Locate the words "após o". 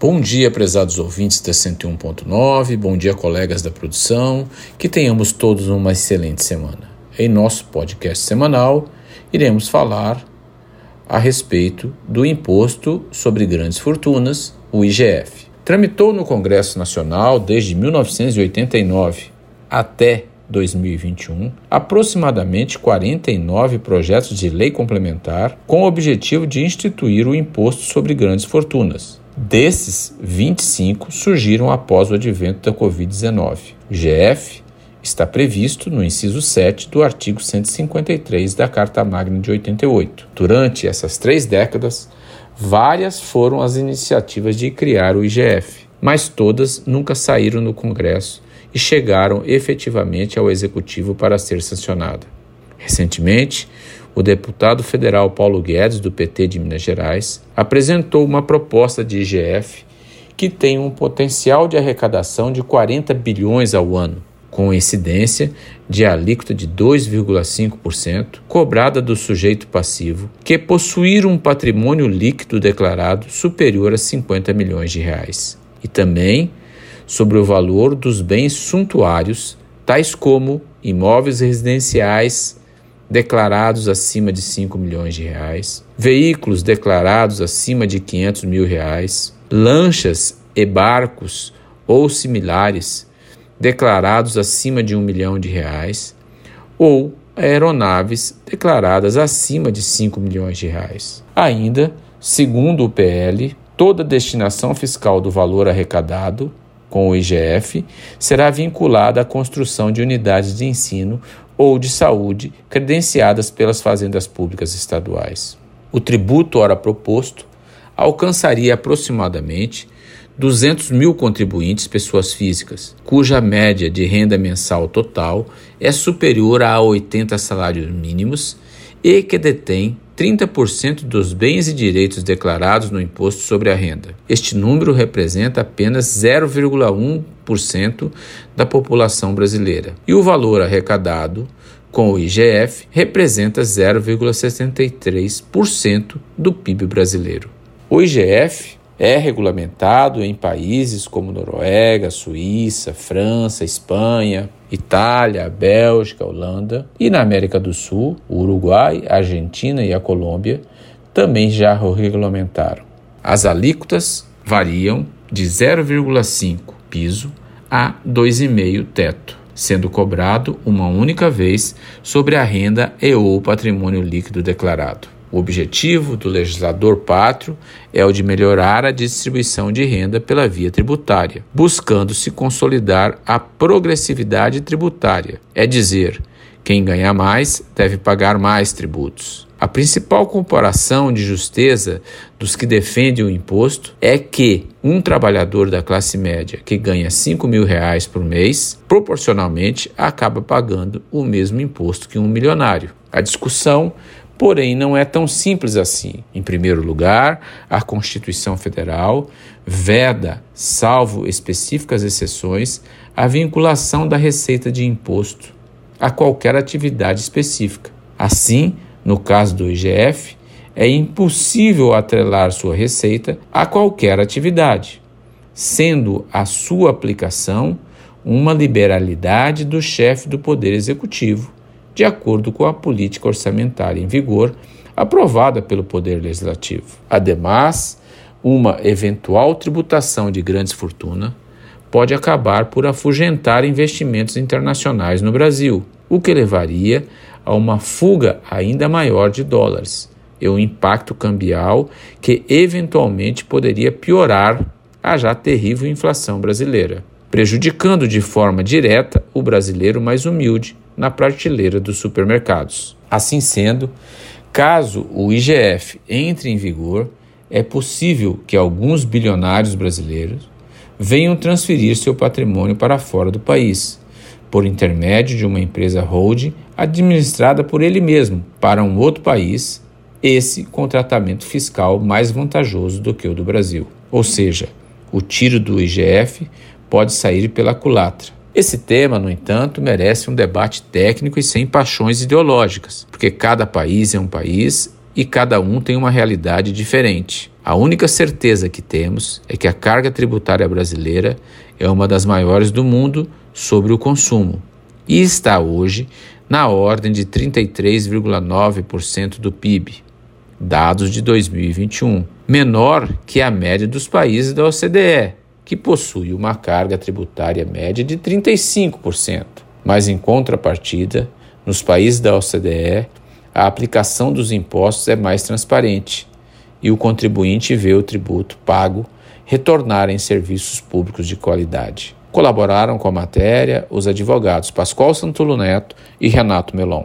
31.70-32.14